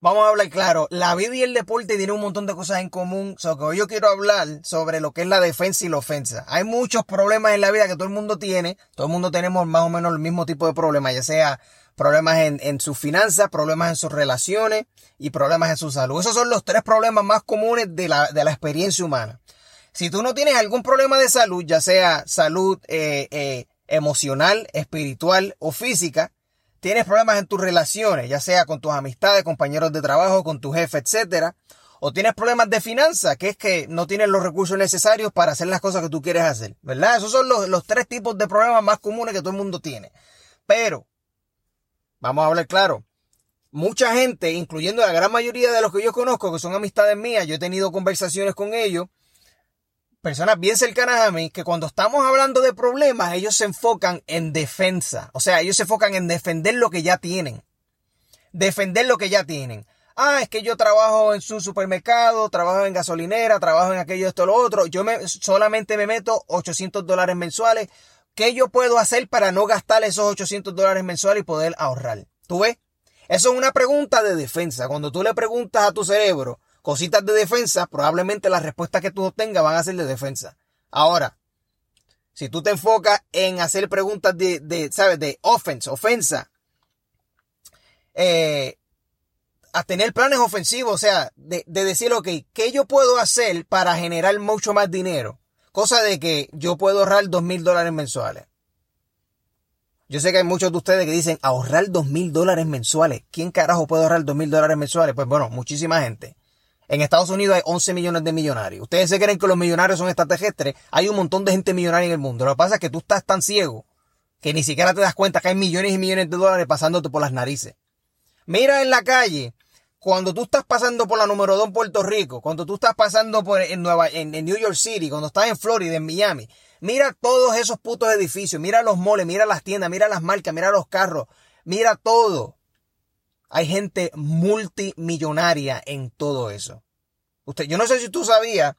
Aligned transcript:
Vamos 0.00 0.24
a 0.24 0.28
hablar 0.28 0.48
claro, 0.48 0.86
la 0.90 1.16
vida 1.16 1.34
y 1.34 1.42
el 1.42 1.54
deporte 1.54 1.96
tienen 1.96 2.12
un 2.12 2.20
montón 2.20 2.46
de 2.46 2.54
cosas 2.54 2.78
en 2.78 2.88
común, 2.88 3.34
so 3.36 3.58
que 3.58 3.64
hoy 3.64 3.78
yo 3.78 3.88
quiero 3.88 4.08
hablar 4.08 4.46
sobre 4.62 5.00
lo 5.00 5.10
que 5.10 5.22
es 5.22 5.26
la 5.26 5.40
defensa 5.40 5.84
y 5.84 5.88
la 5.88 5.96
ofensa. 5.96 6.44
Hay 6.46 6.62
muchos 6.62 7.04
problemas 7.04 7.54
en 7.54 7.62
la 7.62 7.72
vida 7.72 7.88
que 7.88 7.94
todo 7.94 8.04
el 8.04 8.14
mundo 8.14 8.38
tiene, 8.38 8.78
todo 8.94 9.08
el 9.08 9.12
mundo 9.12 9.32
tenemos 9.32 9.66
más 9.66 9.82
o 9.82 9.88
menos 9.88 10.12
el 10.12 10.20
mismo 10.20 10.46
tipo 10.46 10.68
de 10.68 10.72
problemas, 10.72 11.14
ya 11.14 11.24
sea 11.24 11.60
problemas 11.96 12.38
en, 12.38 12.60
en 12.62 12.78
sus 12.80 12.96
finanzas, 12.96 13.48
problemas 13.48 13.88
en 13.88 13.96
sus 13.96 14.12
relaciones 14.12 14.84
y 15.18 15.30
problemas 15.30 15.70
en 15.70 15.76
su 15.76 15.90
salud. 15.90 16.20
Esos 16.20 16.34
son 16.34 16.48
los 16.48 16.64
tres 16.64 16.84
problemas 16.84 17.24
más 17.24 17.42
comunes 17.42 17.88
de 17.90 18.06
la, 18.06 18.28
de 18.28 18.44
la 18.44 18.52
experiencia 18.52 19.04
humana. 19.04 19.40
Si 19.92 20.10
tú 20.10 20.22
no 20.22 20.32
tienes 20.32 20.54
algún 20.54 20.84
problema 20.84 21.18
de 21.18 21.28
salud, 21.28 21.64
ya 21.66 21.80
sea 21.80 22.22
salud 22.24 22.78
eh, 22.86 23.26
eh, 23.32 23.66
emocional, 23.88 24.68
espiritual 24.72 25.56
o 25.58 25.72
física, 25.72 26.30
tienes 26.80 27.04
problemas 27.04 27.38
en 27.38 27.46
tus 27.46 27.60
relaciones, 27.60 28.28
ya 28.28 28.40
sea 28.40 28.64
con 28.64 28.80
tus 28.80 28.92
amistades, 28.92 29.44
compañeros 29.44 29.92
de 29.92 30.02
trabajo, 30.02 30.44
con 30.44 30.60
tu 30.60 30.72
jefe, 30.72 30.98
etcétera, 30.98 31.56
o 32.00 32.12
tienes 32.12 32.34
problemas 32.34 32.70
de 32.70 32.80
finanzas, 32.80 33.36
que 33.36 33.50
es 33.50 33.56
que 33.56 33.86
no 33.88 34.06
tienes 34.06 34.28
los 34.28 34.42
recursos 34.42 34.78
necesarios 34.78 35.32
para 35.32 35.52
hacer 35.52 35.66
las 35.66 35.80
cosas 35.80 36.02
que 36.02 36.08
tú 36.08 36.22
quieres 36.22 36.44
hacer, 36.44 36.76
¿verdad? 36.82 37.16
Esos 37.16 37.32
son 37.32 37.48
los, 37.48 37.68
los 37.68 37.84
tres 37.84 38.06
tipos 38.06 38.38
de 38.38 38.46
problemas 38.46 38.82
más 38.82 38.98
comunes 39.00 39.34
que 39.34 39.40
todo 39.40 39.50
el 39.50 39.56
mundo 39.56 39.80
tiene. 39.80 40.12
Pero, 40.66 41.06
vamos 42.20 42.44
a 42.44 42.46
hablar 42.46 42.66
claro, 42.66 43.04
mucha 43.70 44.14
gente, 44.14 44.52
incluyendo 44.52 45.02
la 45.02 45.12
gran 45.12 45.32
mayoría 45.32 45.72
de 45.72 45.80
los 45.80 45.92
que 45.92 46.02
yo 46.02 46.12
conozco, 46.12 46.52
que 46.52 46.58
son 46.58 46.74
amistades 46.74 47.16
mías, 47.16 47.46
yo 47.46 47.56
he 47.56 47.58
tenido 47.58 47.90
conversaciones 47.90 48.54
con 48.54 48.74
ellos, 48.74 49.06
personas 50.20 50.58
bien 50.58 50.76
cercanas 50.76 51.20
a 51.20 51.30
mí, 51.30 51.50
que 51.50 51.64
cuando 51.64 51.86
estamos 51.86 52.26
hablando 52.26 52.60
de 52.60 52.74
problemas, 52.74 53.34
ellos 53.34 53.56
se 53.56 53.64
enfocan 53.64 54.22
en 54.26 54.52
defensa. 54.52 55.30
O 55.32 55.40
sea, 55.40 55.60
ellos 55.60 55.76
se 55.76 55.82
enfocan 55.82 56.14
en 56.14 56.28
defender 56.28 56.74
lo 56.74 56.90
que 56.90 57.02
ya 57.02 57.18
tienen. 57.18 57.62
Defender 58.52 59.06
lo 59.06 59.18
que 59.18 59.28
ya 59.28 59.44
tienen. 59.44 59.86
Ah, 60.16 60.40
es 60.42 60.48
que 60.48 60.62
yo 60.62 60.76
trabajo 60.76 61.32
en 61.32 61.40
su 61.40 61.60
supermercado, 61.60 62.48
trabajo 62.48 62.84
en 62.84 62.92
gasolinera, 62.92 63.60
trabajo 63.60 63.92
en 63.92 64.00
aquello, 64.00 64.26
esto, 64.26 64.46
lo 64.46 64.54
otro. 64.54 64.86
Yo 64.86 65.04
me, 65.04 65.28
solamente 65.28 65.96
me 65.96 66.08
meto 66.08 66.42
800 66.48 67.06
dólares 67.06 67.36
mensuales. 67.36 67.88
¿Qué 68.34 68.52
yo 68.52 68.68
puedo 68.68 68.98
hacer 68.98 69.28
para 69.28 69.52
no 69.52 69.66
gastar 69.66 70.02
esos 70.02 70.24
800 70.32 70.74
dólares 70.74 71.04
mensuales 71.04 71.42
y 71.42 71.44
poder 71.44 71.74
ahorrar? 71.78 72.26
¿Tú 72.48 72.60
ves? 72.60 72.78
Eso 73.28 73.52
es 73.52 73.58
una 73.58 73.72
pregunta 73.72 74.22
de 74.22 74.34
defensa. 74.34 74.88
Cuando 74.88 75.12
tú 75.12 75.22
le 75.22 75.34
preguntas 75.34 75.86
a 75.86 75.92
tu 75.92 76.04
cerebro, 76.04 76.58
cositas 76.88 77.22
de 77.22 77.34
defensa, 77.34 77.86
probablemente 77.86 78.48
las 78.48 78.62
respuestas 78.62 79.02
que 79.02 79.10
tú 79.10 79.22
obtengas 79.22 79.62
van 79.62 79.76
a 79.76 79.84
ser 79.84 79.94
de 79.96 80.06
defensa. 80.06 80.56
Ahora, 80.90 81.36
si 82.32 82.48
tú 82.48 82.62
te 82.62 82.70
enfocas 82.70 83.20
en 83.32 83.60
hacer 83.60 83.90
preguntas 83.90 84.34
de, 84.38 84.58
de 84.60 84.90
¿sabes? 84.90 85.18
De 85.18 85.38
offense, 85.42 85.90
ofensa, 85.90 86.50
eh, 88.14 88.78
a 89.74 89.82
tener 89.82 90.14
planes 90.14 90.38
ofensivos, 90.38 90.94
o 90.94 90.96
sea, 90.96 91.30
de, 91.36 91.62
de 91.66 91.84
decir, 91.84 92.10
ok, 92.10 92.26
¿qué 92.54 92.72
yo 92.72 92.86
puedo 92.86 93.18
hacer 93.18 93.66
para 93.66 93.94
generar 93.96 94.38
mucho 94.38 94.72
más 94.72 94.90
dinero? 94.90 95.38
Cosa 95.72 96.00
de 96.00 96.18
que 96.18 96.48
yo 96.54 96.78
puedo 96.78 97.00
ahorrar 97.00 97.28
dos 97.28 97.42
mil 97.42 97.64
dólares 97.64 97.92
mensuales. 97.92 98.46
Yo 100.08 100.20
sé 100.20 100.32
que 100.32 100.38
hay 100.38 100.44
muchos 100.44 100.72
de 100.72 100.78
ustedes 100.78 101.04
que 101.04 101.12
dicen 101.12 101.38
ahorrar 101.42 101.90
dos 101.90 102.06
mil 102.06 102.32
dólares 102.32 102.64
mensuales. 102.64 103.24
¿Quién 103.30 103.50
carajo 103.50 103.86
puede 103.86 104.04
ahorrar 104.04 104.24
dos 104.24 104.36
mil 104.36 104.48
dólares 104.48 104.78
mensuales? 104.78 105.14
Pues 105.14 105.28
bueno, 105.28 105.50
muchísima 105.50 106.00
gente. 106.00 106.37
En 106.88 107.02
Estados 107.02 107.28
Unidos 107.28 107.56
hay 107.56 107.62
11 107.64 107.94
millones 107.94 108.24
de 108.24 108.32
millonarios. 108.32 108.82
Ustedes 108.82 109.10
se 109.10 109.20
creen 109.20 109.38
que 109.38 109.46
los 109.46 109.58
millonarios 109.58 109.98
son 109.98 110.08
extraterrestres. 110.08 110.74
Hay 110.90 111.08
un 111.08 111.16
montón 111.16 111.44
de 111.44 111.52
gente 111.52 111.74
millonaria 111.74 112.06
en 112.06 112.12
el 112.12 112.18
mundo. 112.18 112.46
Lo 112.46 112.52
que 112.52 112.56
pasa 112.56 112.74
es 112.74 112.80
que 112.80 112.90
tú 112.90 112.98
estás 112.98 113.24
tan 113.24 113.42
ciego 113.42 113.84
que 114.40 114.54
ni 114.54 114.62
siquiera 114.62 114.94
te 114.94 115.00
das 115.00 115.14
cuenta 115.14 115.40
que 115.40 115.48
hay 115.48 115.54
millones 115.54 115.92
y 115.92 115.98
millones 115.98 116.30
de 116.30 116.36
dólares 116.36 116.66
pasándote 116.66 117.10
por 117.10 117.20
las 117.20 117.32
narices. 117.32 117.74
Mira 118.46 118.82
en 118.82 118.90
la 118.90 119.02
calle, 119.02 119.52
cuando 119.98 120.32
tú 120.32 120.44
estás 120.44 120.64
pasando 120.64 121.06
por 121.06 121.18
la 121.18 121.26
número 121.26 121.56
2 121.56 121.66
en 121.66 121.72
Puerto 121.72 122.02
Rico, 122.02 122.40
cuando 122.40 122.64
tú 122.64 122.74
estás 122.74 122.94
pasando 122.94 123.42
por 123.42 123.60
en, 123.60 123.82
Nueva, 123.82 124.08
en, 124.08 124.30
New 124.30 124.56
York 124.56 124.74
City, 124.74 125.10
cuando 125.10 125.26
estás 125.26 125.48
en 125.48 125.58
Florida, 125.58 125.96
en 125.96 126.06
Miami, 126.06 126.48
mira 126.80 127.14
todos 127.20 127.56
esos 127.56 127.78
putos 127.78 128.08
edificios, 128.14 128.62
mira 128.62 128.82
los 128.82 128.96
moles, 128.96 129.26
mira 129.26 129.44
las 129.44 129.62
tiendas, 129.62 129.90
mira 129.90 130.08
las 130.08 130.22
marcas, 130.22 130.54
mira 130.54 130.70
los 130.70 130.86
carros, 130.86 131.26
mira 131.64 131.96
todo. 131.96 132.57
Hay 133.48 133.66
gente 133.66 134.10
multimillonaria 134.14 135.82
en 135.86 136.10
todo 136.10 136.50
eso. 136.50 136.82
Usted, 137.44 137.64
yo 137.64 137.78
no 137.78 137.86
sé 137.86 137.98
si 137.98 138.08
tú 138.10 138.24
sabías, 138.24 138.76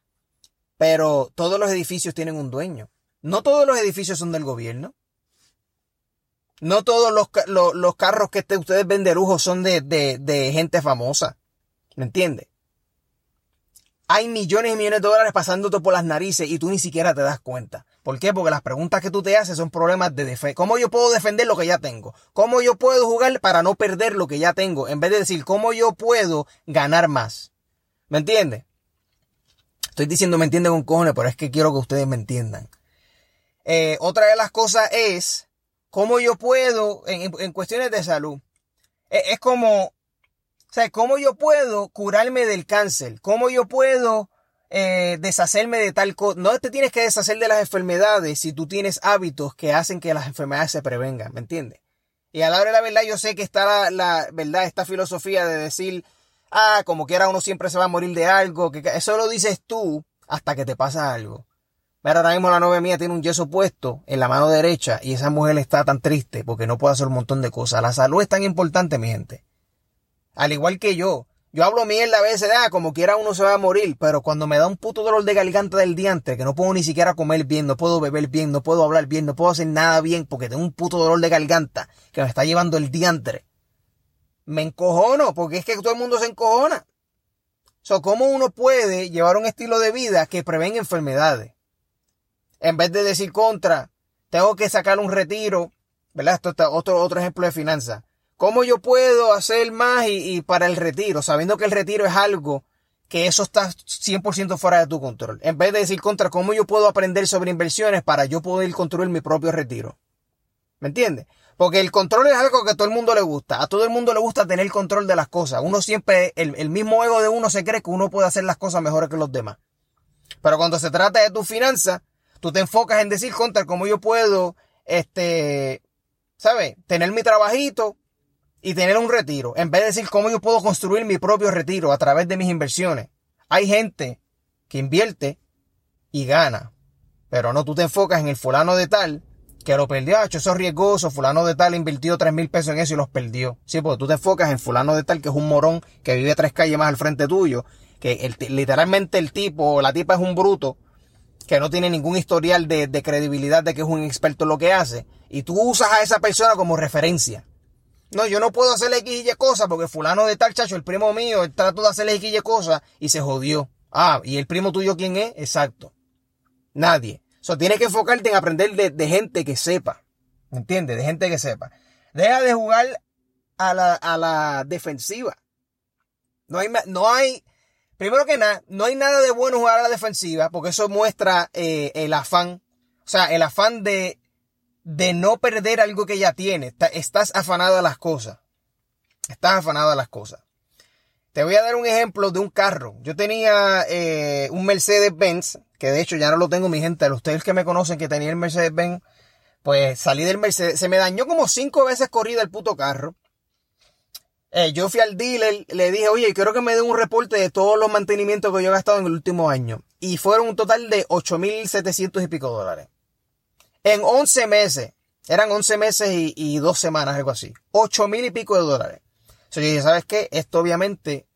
pero 0.77 1.31
todos 1.33 1.59
los 1.59 1.71
edificios 1.71 2.13
tienen 2.13 2.35
un 2.35 2.51
dueño. 2.51 2.89
No 3.21 3.41
todos 3.43 3.65
los 3.67 3.77
edificios 3.79 4.19
son 4.19 4.31
del 4.31 4.43
gobierno. 4.43 4.93
No 6.61 6.83
todos 6.83 7.13
los, 7.13 7.29
los, 7.73 7.95
carros 7.95 8.29
que 8.29 8.45
ustedes 8.57 8.85
ven 8.85 9.03
de 9.03 9.15
lujo 9.15 9.39
son 9.39 9.63
de, 9.63 9.81
de, 9.81 10.17
de 10.19 10.51
gente 10.51 10.81
famosa. 10.81 11.37
¿Me 11.95 12.05
entiendes? 12.05 12.47
Hay 14.07 14.27
millones 14.27 14.73
y 14.73 14.75
millones 14.75 15.01
de 15.01 15.07
dólares 15.07 15.31
pasándote 15.33 15.79
por 15.79 15.93
las 15.93 16.03
narices 16.03 16.49
y 16.49 16.59
tú 16.59 16.69
ni 16.69 16.79
siquiera 16.79 17.13
te 17.13 17.21
das 17.21 17.39
cuenta. 17.39 17.85
¿Por 18.09 18.17
qué? 18.17 18.33
Porque 18.33 18.49
las 18.49 18.63
preguntas 18.63 19.03
que 19.03 19.11
tú 19.11 19.21
te 19.21 19.37
haces 19.37 19.55
son 19.55 19.69
problemas 19.69 20.15
de 20.15 20.25
defensa. 20.25 20.55
¿Cómo 20.55 20.79
yo 20.79 20.89
puedo 20.89 21.11
defender 21.11 21.45
lo 21.45 21.55
que 21.55 21.67
ya 21.67 21.77
tengo? 21.77 22.15
¿Cómo 22.33 22.59
yo 22.59 22.73
puedo 22.73 23.05
jugar 23.05 23.39
para 23.39 23.61
no 23.61 23.75
perder 23.75 24.15
lo 24.15 24.25
que 24.25 24.39
ya 24.39 24.53
tengo? 24.53 24.87
En 24.87 24.99
vez 24.99 25.11
de 25.11 25.19
decir, 25.19 25.45
¿cómo 25.45 25.73
yo 25.73 25.91
puedo 25.91 26.47
ganar 26.65 27.07
más? 27.07 27.51
¿Me 28.07 28.17
entiendes? 28.17 28.65
Estoy 29.89 30.07
diciendo 30.07 30.39
me 30.39 30.45
entienden 30.45 30.71
con 30.71 30.81
cojones, 30.81 31.13
pero 31.13 31.29
es 31.29 31.35
que 31.35 31.51
quiero 31.51 31.71
que 31.71 31.77
ustedes 31.77 32.07
me 32.07 32.15
entiendan. 32.15 32.67
Eh, 33.63 33.95
otra 33.99 34.25
de 34.25 34.35
las 34.35 34.49
cosas 34.49 34.89
es 34.91 35.47
cómo 35.91 36.19
yo 36.19 36.33
puedo, 36.33 37.03
en, 37.05 37.53
cuestiones 37.53 37.91
de 37.91 38.03
salud, 38.03 38.39
e, 39.11 39.21
es, 39.33 39.39
como, 39.39 39.83
o 39.83 39.93
sea, 40.71 40.89
cómo 40.89 41.19
yo 41.19 41.35
puedo 41.35 41.89
curarme 41.89 42.47
del 42.47 42.65
cáncer, 42.65 43.21
cómo 43.21 43.51
yo 43.51 43.65
puedo 43.65 44.31
eh, 44.69 45.17
deshacerme 45.19 45.77
de 45.77 45.93
tal 45.93 46.15
cosa. 46.15 46.39
No 46.39 46.57
te 46.59 46.69
tienes 46.69 46.91
que 46.91 47.01
deshacer 47.01 47.39
de 47.39 47.47
las 47.47 47.59
enfermedades 47.59 48.39
si 48.39 48.53
tú 48.53 48.67
tienes 48.67 48.99
hábitos 49.03 49.55
que 49.55 49.73
hacen 49.73 49.99
que 49.99 50.13
las 50.13 50.27
enfermedades 50.27 50.71
se 50.71 50.81
prevengan, 50.81 51.33
¿me 51.33 51.39
entiendes? 51.39 51.79
Y 52.31 52.43
a 52.43 52.49
la 52.49 52.61
hora 52.61 52.71
de 52.71 52.73
la 52.73 52.81
verdad, 52.81 53.01
yo 53.07 53.17
sé 53.17 53.35
que 53.35 53.41
está 53.41 53.89
la, 53.89 54.27
verdad, 54.31 54.65
esta 54.65 54.85
filosofía 54.85 55.45
de 55.45 55.57
decir, 55.57 56.05
ah, 56.51 56.83
como 56.85 57.07
quiera 57.07 57.27
uno 57.27 57.41
siempre 57.41 57.69
se 57.69 57.79
va 57.79 57.85
a 57.85 57.87
morir 57.89 58.13
de 58.15 58.27
algo, 58.27 58.71
que 58.71 58.83
eso 58.93 59.17
lo 59.17 59.27
dices 59.27 59.61
tú 59.65 60.05
hasta 60.27 60.55
que 60.55 60.65
te 60.65 60.75
pasa 60.75 61.13
algo. 61.13 61.47
Pero 62.01 62.19
ahora 62.19 62.31
mismo 62.31 62.49
la 62.49 62.59
novia 62.59 62.79
mía 62.79 62.97
tiene 62.97 63.13
un 63.13 63.23
yeso 63.23 63.49
puesto 63.49 64.03
en 64.05 64.19
la 64.19 64.29
mano 64.29 64.47
derecha 64.47 64.99
y 65.03 65.13
esa 65.13 65.29
mujer 65.29 65.57
está 65.57 65.83
tan 65.83 65.99
triste 65.99 66.45
porque 66.45 66.67
no 66.67 66.77
puede 66.77 66.93
hacer 66.93 67.07
un 67.07 67.13
montón 67.13 67.41
de 67.41 67.51
cosas. 67.51 67.81
La 67.81 67.91
salud 67.91 68.21
es 68.21 68.29
tan 68.29 68.43
importante, 68.43 68.97
mi 68.97 69.07
gente. 69.07 69.43
Al 70.35 70.53
igual 70.53 70.79
que 70.79 70.95
yo. 70.95 71.27
Yo 71.51 71.65
hablo 71.65 71.83
mierda 71.85 72.19
a 72.19 72.21
veces, 72.21 72.51
ah, 72.55 72.69
como 72.69 72.93
quiera 72.93 73.17
uno 73.17 73.33
se 73.33 73.41
va 73.41 73.55
a 73.55 73.57
morir, 73.57 73.97
pero 73.99 74.21
cuando 74.21 74.45
me 74.45 74.59
da 74.59 74.67
un 74.67 74.77
puto 74.77 75.01
dolor 75.01 75.23
de 75.23 75.33
garganta 75.33 75.77
del 75.77 75.95
diente, 75.95 76.37
que 76.37 76.43
no 76.43 76.53
puedo 76.53 76.73
ni 76.75 76.83
siquiera 76.83 77.15
comer 77.15 77.45
bien, 77.45 77.65
no 77.65 77.75
puedo 77.75 77.99
beber 77.99 78.27
bien, 78.27 78.51
no 78.51 78.61
puedo 78.61 78.83
hablar 78.83 79.07
bien, 79.07 79.25
no 79.25 79.35
puedo 79.35 79.49
hacer 79.49 79.65
nada 79.65 79.99
bien 80.01 80.27
porque 80.27 80.47
tengo 80.47 80.61
un 80.61 80.71
puto 80.71 80.99
dolor 80.99 81.19
de 81.19 81.29
garganta 81.29 81.89
que 82.11 82.21
me 82.21 82.27
está 82.27 82.45
llevando 82.45 82.77
el 82.77 82.91
diantre. 82.91 83.47
Me 84.45 84.61
encojono, 84.61 85.33
porque 85.33 85.57
es 85.57 85.65
que 85.65 85.75
todo 85.77 85.93
el 85.93 85.97
mundo 85.99 86.19
se 86.19 86.27
encojona. 86.27 86.85
O 87.81 87.85
sea, 87.85 87.99
¿cómo 87.99 88.25
uno 88.25 88.51
puede 88.51 89.09
llevar 89.09 89.35
un 89.37 89.47
estilo 89.47 89.79
de 89.79 89.91
vida 89.91 90.27
que 90.27 90.43
prevenga 90.43 90.77
enfermedades? 90.77 91.53
En 92.59 92.77
vez 92.77 92.91
de 92.91 93.03
decir 93.03 93.31
contra, 93.31 93.89
tengo 94.29 94.55
que 94.55 94.69
sacar 94.69 94.99
un 94.99 95.11
retiro, 95.11 95.73
¿verdad? 96.13 96.35
Esto 96.35 96.49
está 96.49 96.69
otro, 96.69 97.01
otro 97.01 97.19
ejemplo 97.19 97.47
de 97.47 97.51
finanzas. 97.51 98.03
¿Cómo 98.39 98.63
yo 98.63 98.77
puedo 98.77 99.33
hacer 99.33 99.69
más 99.73 100.05
y, 100.07 100.41
para 100.41 100.65
el 100.65 100.77
retiro? 100.77 101.21
Sabiendo 101.21 101.57
que 101.57 101.65
el 101.65 101.71
retiro 101.71 102.05
es 102.05 102.15
algo 102.15 102.63
que 103.09 103.27
eso 103.27 103.43
está 103.43 103.67
100% 103.67 104.57
fuera 104.57 104.79
de 104.79 104.87
tu 104.87 105.01
control. 105.01 105.41
En 105.43 105.57
vez 105.57 105.73
de 105.73 105.79
decir 105.79 105.99
contra, 105.99 106.29
¿cómo 106.29 106.53
yo 106.53 106.65
puedo 106.65 106.87
aprender 106.87 107.27
sobre 107.27 107.51
inversiones 107.51 108.01
para 108.01 108.23
yo 108.23 108.41
poder 108.41 108.71
construir 108.71 109.09
mi 109.09 109.19
propio 109.19 109.51
retiro? 109.51 109.97
¿Me 110.79 110.87
entiendes? 110.87 111.27
Porque 111.57 111.81
el 111.81 111.91
control 111.91 112.27
es 112.27 112.35
algo 112.35 112.63
que 112.63 112.71
a 112.71 112.75
todo 112.75 112.87
el 112.87 112.93
mundo 112.93 113.13
le 113.13 113.19
gusta. 113.19 113.61
A 113.61 113.67
todo 113.67 113.83
el 113.83 113.89
mundo 113.89 114.13
le 114.13 114.21
gusta 114.21 114.47
tener 114.47 114.69
control 114.69 115.05
de 115.05 115.17
las 115.17 115.27
cosas. 115.27 115.59
Uno 115.61 115.81
siempre, 115.81 116.31
el, 116.37 116.69
mismo 116.69 117.03
ego 117.03 117.21
de 117.21 117.27
uno 117.27 117.49
se 117.49 117.65
cree 117.65 117.81
que 117.81 117.89
uno 117.89 118.09
puede 118.09 118.29
hacer 118.29 118.45
las 118.45 118.55
cosas 118.55 118.81
mejores 118.81 119.09
que 119.09 119.17
los 119.17 119.33
demás. 119.33 119.57
Pero 120.41 120.55
cuando 120.55 120.79
se 120.79 120.91
trata 120.91 121.19
de 121.19 121.31
tu 121.31 121.43
finanzas, 121.43 122.03
tú 122.39 122.53
te 122.53 122.61
enfocas 122.61 123.01
en 123.01 123.09
decir 123.09 123.33
contra 123.33 123.65
cómo 123.65 123.85
yo 123.85 123.99
puedo, 123.99 124.55
este, 124.85 125.81
¿sabes? 126.37 126.77
Tener 126.87 127.11
mi 127.11 127.21
trabajito 127.21 127.97
y 128.61 128.73
tener 128.73 128.97
un 128.97 129.09
retiro. 129.09 129.53
En 129.55 129.71
vez 129.71 129.81
de 129.81 129.87
decir 129.87 130.09
cómo 130.09 130.29
yo 130.29 130.39
puedo 130.39 130.61
construir 130.61 131.05
mi 131.05 131.17
propio 131.17 131.51
retiro 131.51 131.91
a 131.91 131.97
través 131.97 132.27
de 132.27 132.37
mis 132.37 132.49
inversiones. 132.49 133.09
Hay 133.47 133.67
gente 133.67 134.19
que 134.67 134.77
invierte 134.77 135.39
y 136.11 136.25
gana. 136.25 136.73
Pero 137.29 137.53
no, 137.53 137.63
tú 137.63 137.75
te 137.75 137.83
enfocas 137.83 138.21
en 138.21 138.27
el 138.27 138.35
fulano 138.35 138.75
de 138.75 138.87
tal 138.87 139.23
que 139.63 139.75
lo 139.75 139.87
perdió, 139.87 140.17
ah, 140.17 140.25
eso 140.29 140.51
es 140.51 140.57
riesgoso, 140.57 141.11
fulano 141.11 141.45
de 141.45 141.53
tal 141.53 141.75
invirtió 141.75 142.17
tres 142.17 142.33
mil 142.33 142.49
pesos 142.49 142.73
en 142.73 142.79
eso 142.79 142.93
y 142.93 142.97
los 142.97 143.09
perdió. 143.09 143.57
Sí, 143.65 143.81
porque 143.81 143.99
tú 143.99 144.07
te 144.07 144.13
enfocas 144.13 144.49
en 144.51 144.59
fulano 144.59 144.95
de 144.95 145.03
tal 145.03 145.21
que 145.21 145.29
es 145.29 145.35
un 145.35 145.47
morón 145.47 145.81
que 146.01 146.15
vive 146.15 146.33
tres 146.35 146.53
calles 146.53 146.77
más 146.77 146.87
al 146.87 146.97
frente 146.97 147.27
tuyo, 147.27 147.65
que 147.99 148.33
literalmente 148.49 149.17
el 149.17 149.31
tipo 149.31 149.73
o 149.73 149.81
la 149.81 149.93
tipa 149.93 150.15
es 150.15 150.19
un 150.21 150.33
bruto 150.33 150.77
que 151.45 151.59
no 151.59 151.69
tiene 151.69 151.89
ningún 151.89 152.15
historial 152.15 152.67
de, 152.67 152.87
de, 152.87 153.03
credibilidad 153.03 153.63
de 153.63 153.73
que 153.73 153.81
es 153.81 153.87
un 153.87 154.03
experto 154.03 154.45
lo 154.45 154.57
que 154.57 154.71
hace, 154.71 155.05
y 155.29 155.43
tú 155.43 155.59
usas 155.59 155.91
a 155.91 156.01
esa 156.03 156.19
persona 156.19 156.55
como 156.55 156.77
referencia. 156.77 157.45
No, 158.11 158.25
yo 158.25 158.39
no 158.39 158.51
puedo 158.51 158.73
hacerle 158.73 158.97
X 158.97 159.25
y 159.25 159.29
Y 159.29 159.33
cosas 159.35 159.67
porque 159.67 159.87
fulano 159.87 160.25
de 160.25 160.35
tal 160.35 160.53
chacho, 160.53 160.75
el 160.75 160.83
primo 160.83 161.13
mío, 161.13 161.43
él 161.43 161.53
trató 161.53 161.83
de 161.83 161.89
hacerle 161.89 162.13
X 162.15 162.31
y 162.31 162.37
Y 162.37 162.39
cosas 162.41 162.81
y 162.99 163.09
se 163.09 163.21
jodió. 163.21 163.69
Ah, 163.91 164.21
¿y 164.23 164.37
el 164.37 164.47
primo 164.47 164.71
tuyo 164.71 164.97
quién 164.97 165.17
es? 165.17 165.33
Exacto. 165.37 165.93
Nadie. 166.73 167.21
O 167.41 167.43
sea, 167.43 167.57
tienes 167.57 167.77
que 167.77 167.85
enfocarte 167.85 168.29
en 168.29 168.35
aprender 168.35 168.93
de, 168.93 169.07
gente 169.07 169.45
que 169.45 169.55
sepa. 169.55 170.03
¿Me 170.49 170.59
entiendes? 170.59 170.97
De 170.97 171.03
gente 171.03 171.29
que 171.29 171.39
sepa. 171.39 171.71
Deja 172.13 172.41
de 172.41 172.53
jugar 172.53 173.01
a 173.57 173.73
la, 173.73 173.95
a 173.95 174.17
la 174.17 174.63
defensiva. 174.65 175.37
No 176.47 176.59
hay, 176.59 176.67
no 176.87 177.11
hay, 177.11 177.43
primero 177.97 178.25
que 178.25 178.37
nada, 178.37 178.63
no 178.67 178.85
hay 178.85 178.95
nada 178.95 179.21
de 179.21 179.31
bueno 179.31 179.59
jugar 179.59 179.79
a 179.79 179.83
la 179.83 179.89
defensiva 179.89 180.49
porque 180.49 180.69
eso 180.69 180.89
muestra 180.89 181.49
eh, 181.53 181.91
el 181.95 182.13
afán. 182.13 182.61
O 183.05 183.09
sea, 183.09 183.25
el 183.33 183.41
afán 183.41 183.83
de 183.83 184.18
de 184.83 185.13
no 185.13 185.37
perder 185.37 185.81
algo 185.81 186.05
que 186.05 186.17
ya 186.17 186.33
tienes. 186.33 186.73
Estás 186.93 187.31
afanado 187.35 187.77
a 187.77 187.81
las 187.81 187.97
cosas. 187.97 188.39
Estás 189.27 189.59
afanado 189.59 189.91
a 189.91 189.95
las 189.95 190.09
cosas. 190.09 190.41
Te 191.33 191.43
voy 191.43 191.55
a 191.55 191.61
dar 191.61 191.75
un 191.75 191.85
ejemplo 191.85 192.31
de 192.31 192.39
un 192.39 192.49
carro. 192.49 192.95
Yo 193.01 193.15
tenía 193.15 193.85
eh, 193.87 194.49
un 194.51 194.65
Mercedes-Benz, 194.65 195.59
que 195.77 195.91
de 195.91 196.01
hecho 196.01 196.15
ya 196.15 196.31
no 196.31 196.37
lo 196.37 196.49
tengo, 196.49 196.69
mi 196.69 196.81
gente. 196.81 197.09
Ustedes 197.11 197.43
que 197.43 197.53
me 197.53 197.65
conocen 197.65 197.99
que 197.99 198.07
tenía 198.07 198.29
el 198.29 198.35
Mercedes-Benz, 198.35 199.01
pues 199.61 199.99
salí 199.99 200.23
del 200.23 200.39
Mercedes. 200.39 200.79
Se 200.79 200.89
me 200.89 200.97
dañó 200.97 201.27
como 201.27 201.47
cinco 201.47 201.85
veces 201.85 202.09
corrida 202.09 202.41
el 202.41 202.49
puto 202.49 202.75
carro. 202.75 203.15
Eh, 204.51 204.73
yo 204.73 204.89
fui 204.89 204.99
al 204.99 205.15
dealer, 205.15 205.65
le 205.67 205.91
dije, 205.91 206.09
oye, 206.09 206.33
quiero 206.33 206.53
que 206.53 206.61
me 206.61 206.75
den 206.75 206.85
un 206.85 206.97
reporte 206.97 207.37
de 207.37 207.51
todos 207.51 207.77
los 207.77 207.91
mantenimientos 207.91 208.55
que 208.55 208.63
yo 208.63 208.69
he 208.69 208.73
gastado 208.73 208.97
en 208.97 209.05
el 209.05 209.11
último 209.11 209.51
año. 209.51 209.83
Y 209.99 210.17
fueron 210.17 210.47
un 210.49 210.55
total 210.55 210.89
de 210.89 211.05
8.700 211.07 212.23
y 212.23 212.27
pico 212.27 212.49
dólares. 212.49 212.87
En 213.83 214.01
11 214.03 214.47
meses. 214.47 214.93
Eran 215.27 215.51
11 215.51 215.77
meses 215.77 216.09
y, 216.11 216.57
dos 216.57 216.79
semanas, 216.79 217.15
algo 217.15 217.29
así. 217.29 217.53
8 217.71 218.07
mil 218.07 218.25
y 218.25 218.31
pico 218.31 218.55
de 218.55 218.61
dólares. 218.61 219.01
Entonces 219.27 219.63
yo 219.63 219.69
dije, 219.69 219.81
¿sabes 219.83 220.05
qué? 220.05 220.27
Esto 220.31 220.59
obviamente, 220.59 221.27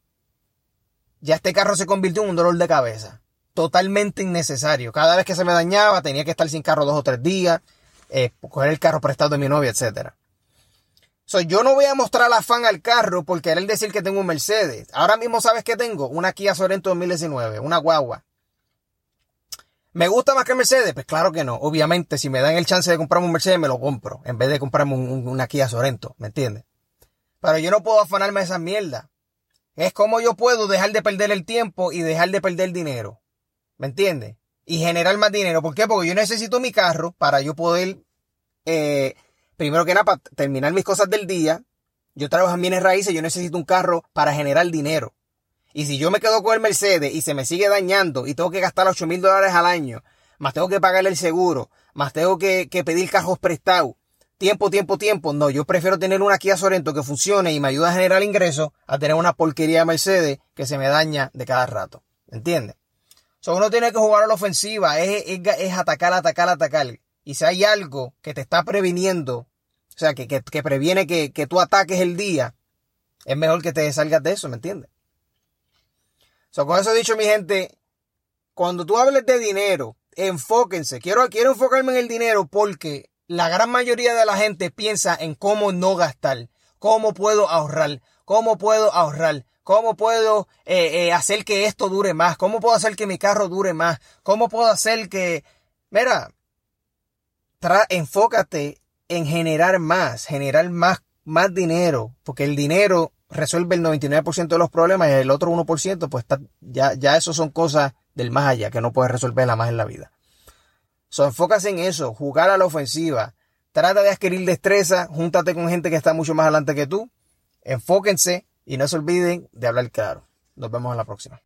ya 1.21 1.35
este 1.35 1.53
carro 1.53 1.75
se 1.75 1.85
convirtió 1.85 2.23
en 2.23 2.29
un 2.29 2.35
dolor 2.35 2.57
de 2.57 2.67
cabeza. 2.67 3.21
Totalmente 3.53 4.23
innecesario. 4.23 4.91
Cada 4.91 5.15
vez 5.15 5.25
que 5.25 5.35
se 5.35 5.45
me 5.45 5.53
dañaba, 5.53 6.01
tenía 6.01 6.25
que 6.25 6.31
estar 6.31 6.49
sin 6.49 6.63
carro 6.63 6.85
dos 6.85 6.97
o 6.97 7.03
tres 7.03 7.21
días, 7.21 7.61
eh, 8.09 8.31
coger 8.49 8.71
el 8.71 8.79
carro 8.79 8.99
prestado 8.99 9.31
de 9.31 9.37
mi 9.37 9.47
novia, 9.47 9.69
etc. 9.69 10.13
So, 11.25 11.39
yo 11.41 11.63
no 11.63 11.75
voy 11.75 11.85
a 11.85 11.95
mostrar 11.95 12.33
afán 12.33 12.65
al 12.65 12.81
carro 12.81 13.23
por 13.23 13.41
querer 13.41 13.65
decir 13.67 13.91
que 13.91 14.01
tengo 14.01 14.19
un 14.19 14.25
Mercedes. 14.25 14.87
Ahora 14.91 15.17
mismo, 15.17 15.39
¿sabes 15.39 15.63
qué 15.63 15.77
tengo? 15.77 16.07
Una 16.07 16.33
Kia 16.33 16.55
Sorento 16.55 16.89
2019, 16.89 17.59
una 17.59 17.77
guagua. 17.77 18.23
¿Me 19.93 20.07
gusta 20.07 20.33
más 20.33 20.43
que 20.43 20.55
Mercedes? 20.55 20.93
Pues 20.93 21.05
claro 21.05 21.31
que 21.31 21.43
no. 21.43 21.55
Obviamente, 21.55 22.17
si 22.17 22.29
me 22.29 22.41
dan 22.41 22.55
el 22.55 22.65
chance 22.65 22.89
de 22.89 22.97
comprarme 22.97 23.27
un 23.27 23.33
Mercedes, 23.33 23.59
me 23.59 23.67
lo 23.67 23.79
compro. 23.79 24.21
En 24.25 24.39
vez 24.39 24.49
de 24.49 24.59
comprarme 24.59 24.95
un, 24.95 25.27
una 25.27 25.47
Kia 25.47 25.69
Sorento. 25.69 26.15
¿Me 26.17 26.27
entiendes? 26.27 26.65
Pero 27.39 27.59
yo 27.59 27.69
no 27.69 27.83
puedo 27.83 28.01
afanarme 28.01 28.41
esa 28.41 28.57
mierda. 28.57 29.11
Es 29.75 29.93
como 29.93 30.19
yo 30.19 30.33
puedo 30.35 30.67
dejar 30.67 30.93
de 30.93 31.03
perder 31.03 31.31
el 31.31 31.45
tiempo 31.45 31.91
y 31.91 32.01
dejar 32.01 32.29
de 32.31 32.41
perder 32.41 32.71
dinero. 32.71 33.21
¿Me 33.77 33.87
entiendes? 33.87 34.35
Y 34.65 34.79
generar 34.79 35.15
más 35.17 35.31
dinero. 35.31 35.61
¿Por 35.61 35.75
qué? 35.75 35.87
Porque 35.87 36.07
yo 36.07 36.15
necesito 36.15 36.59
mi 36.59 36.71
carro 36.71 37.11
para 37.11 37.41
yo 37.41 37.53
poder, 37.55 37.97
eh, 38.65 39.15
primero 39.57 39.85
que 39.85 39.93
nada, 39.93 40.05
para 40.05 40.21
terminar 40.35 40.73
mis 40.73 40.83
cosas 40.83 41.09
del 41.09 41.27
día. 41.27 41.61
Yo 42.15 42.29
trabajo 42.29 42.55
en 42.55 42.61
bienes 42.61 42.81
raíces, 42.81 43.13
yo 43.13 43.21
necesito 43.21 43.57
un 43.57 43.65
carro 43.65 44.03
para 44.13 44.33
generar 44.33 44.67
dinero. 44.71 45.13
Y 45.73 45.87
si 45.87 45.97
yo 45.97 46.11
me 46.11 46.19
quedo 46.19 46.43
con 46.43 46.53
el 46.53 46.59
Mercedes 46.59 47.13
y 47.13 47.21
se 47.21 47.33
me 47.33 47.45
sigue 47.45 47.67
dañando 47.67 48.27
y 48.27 48.35
tengo 48.35 48.51
que 48.51 48.59
gastar 48.59 48.87
8 48.87 49.07
mil 49.07 49.21
dólares 49.21 49.53
al 49.53 49.65
año, 49.65 50.03
más 50.37 50.53
tengo 50.53 50.69
que 50.69 50.79
pagarle 50.79 51.09
el 51.09 51.17
seguro, 51.17 51.71
más 51.93 52.13
tengo 52.13 52.37
que, 52.37 52.67
pedir 52.85 53.09
carros 53.09 53.39
prestados, 53.39 53.93
tiempo, 54.37 54.69
tiempo, 54.69 54.99
tiempo. 54.99 55.33
No, 55.33 55.49
yo 55.49 55.65
prefiero 55.65 55.97
tener 55.97 56.21
una 56.21 56.37
Kia 56.37 56.57
Sorento 56.57 56.93
que 56.93 57.01
funcione 57.01 57.53
y 57.53 57.59
me 57.59 57.69
ayuda 57.69 57.89
a 57.89 57.93
generar 57.93 58.21
ingresos 58.21 58.69
a 58.85 58.99
tener 58.99 59.15
una 59.15 59.33
porquería 59.33 59.79
de 59.79 59.85
Mercedes 59.85 60.39
que 60.53 60.67
se 60.67 60.77
me 60.77 60.87
daña 60.87 61.31
de 61.33 61.45
cada 61.45 61.65
rato. 61.65 62.03
¿Entiendes? 62.29 62.75
So, 63.39 63.55
uno 63.55 63.69
tiene 63.69 63.91
que 63.91 63.97
jugar 63.97 64.23
a 64.23 64.27
la 64.27 64.35
ofensiva, 64.35 64.99
es, 64.99 65.23
es, 65.27 65.73
atacar, 65.73 66.13
atacar, 66.13 66.49
atacar. 66.49 66.99
Y 67.23 67.35
si 67.35 67.45
hay 67.45 67.63
algo 67.63 68.13
que 68.21 68.33
te 68.33 68.41
está 68.41 68.63
previniendo, 68.63 69.37
o 69.39 69.47
sea, 69.97 70.13
que, 70.13 70.27
que, 70.27 70.63
previene 70.63 71.07
que, 71.07 71.31
que 71.31 71.47
tú 71.47 71.59
ataques 71.59 71.99
el 71.99 72.15
día, 72.15 72.55
es 73.25 73.35
mejor 73.35 73.61
que 73.61 73.73
te 73.73 73.91
salgas 73.91 74.23
de 74.23 74.33
eso, 74.33 74.49
¿me 74.49 74.55
entiendes? 74.55 74.89
Con 76.55 76.79
eso 76.79 76.93
dicho, 76.93 77.17
mi 77.17 77.25
gente, 77.25 77.77
cuando 78.53 78.85
tú 78.85 78.97
hables 78.97 79.25
de 79.25 79.39
dinero, 79.39 79.97
enfóquense. 80.15 80.99
Quiero, 80.99 81.27
quiero 81.29 81.51
enfocarme 81.51 81.93
en 81.93 81.97
el 81.97 82.07
dinero 82.07 82.45
porque 82.45 83.09
la 83.27 83.49
gran 83.49 83.71
mayoría 83.71 84.13
de 84.13 84.25
la 84.25 84.37
gente 84.37 84.69
piensa 84.69 85.17
en 85.19 85.33
cómo 85.33 85.71
no 85.71 85.95
gastar, 85.95 86.49
cómo 86.77 87.13
puedo 87.13 87.49
ahorrar, 87.49 88.01
cómo 88.25 88.59
puedo 88.59 88.93
ahorrar, 88.93 89.45
cómo 89.63 89.95
puedo 89.95 90.47
eh, 90.65 91.07
eh, 91.07 91.13
hacer 91.13 91.43
que 91.43 91.65
esto 91.65 91.89
dure 91.89 92.13
más, 92.13 92.37
cómo 92.37 92.59
puedo 92.59 92.75
hacer 92.75 92.95
que 92.95 93.07
mi 93.07 93.17
carro 93.17 93.49
dure 93.49 93.73
más, 93.73 93.99
cómo 94.21 94.47
puedo 94.47 94.67
hacer 94.67 95.09
que... 95.09 95.43
Mira, 95.89 96.31
enfócate 97.89 98.79
en 99.07 99.25
generar 99.25 99.79
más, 99.79 100.25
generar 100.25 100.69
más, 100.69 101.01
más 101.23 101.53
dinero, 101.53 102.15
porque 102.23 102.43
el 102.43 102.55
dinero 102.55 103.11
resuelve 103.33 103.75
el 103.75 103.83
99% 103.83 104.47
de 104.47 104.57
los 104.57 104.69
problemas 104.69 105.09
y 105.09 105.13
el 105.13 105.31
otro 105.31 105.51
1% 105.51 106.09
pues 106.09 106.25
ya, 106.61 106.93
ya 106.93 107.17
eso 107.17 107.33
son 107.33 107.49
cosas 107.49 107.93
del 108.15 108.31
más 108.31 108.47
allá 108.47 108.71
que 108.71 108.81
no 108.81 108.93
puedes 108.93 109.11
resolverla 109.11 109.55
más 109.55 109.69
en 109.69 109.77
la 109.77 109.85
vida. 109.85 110.11
So, 111.09 111.25
enfócase 111.25 111.69
en 111.69 111.79
eso, 111.79 112.13
jugar 112.13 112.49
a 112.49 112.57
la 112.57 112.65
ofensiva, 112.65 113.35
trata 113.71 114.01
de 114.01 114.09
adquirir 114.09 114.45
destreza, 114.45 115.07
júntate 115.07 115.53
con 115.53 115.69
gente 115.69 115.89
que 115.89 115.95
está 115.95 116.13
mucho 116.13 116.33
más 116.33 116.45
adelante 116.45 116.73
que 116.73 116.87
tú, 116.87 117.11
enfóquense 117.61 118.47
y 118.65 118.77
no 118.77 118.87
se 118.87 118.95
olviden 118.95 119.47
de 119.51 119.67
hablar 119.67 119.91
claro. 119.91 120.27
Nos 120.55 120.71
vemos 120.71 120.91
en 120.91 120.97
la 120.97 121.05
próxima. 121.05 121.41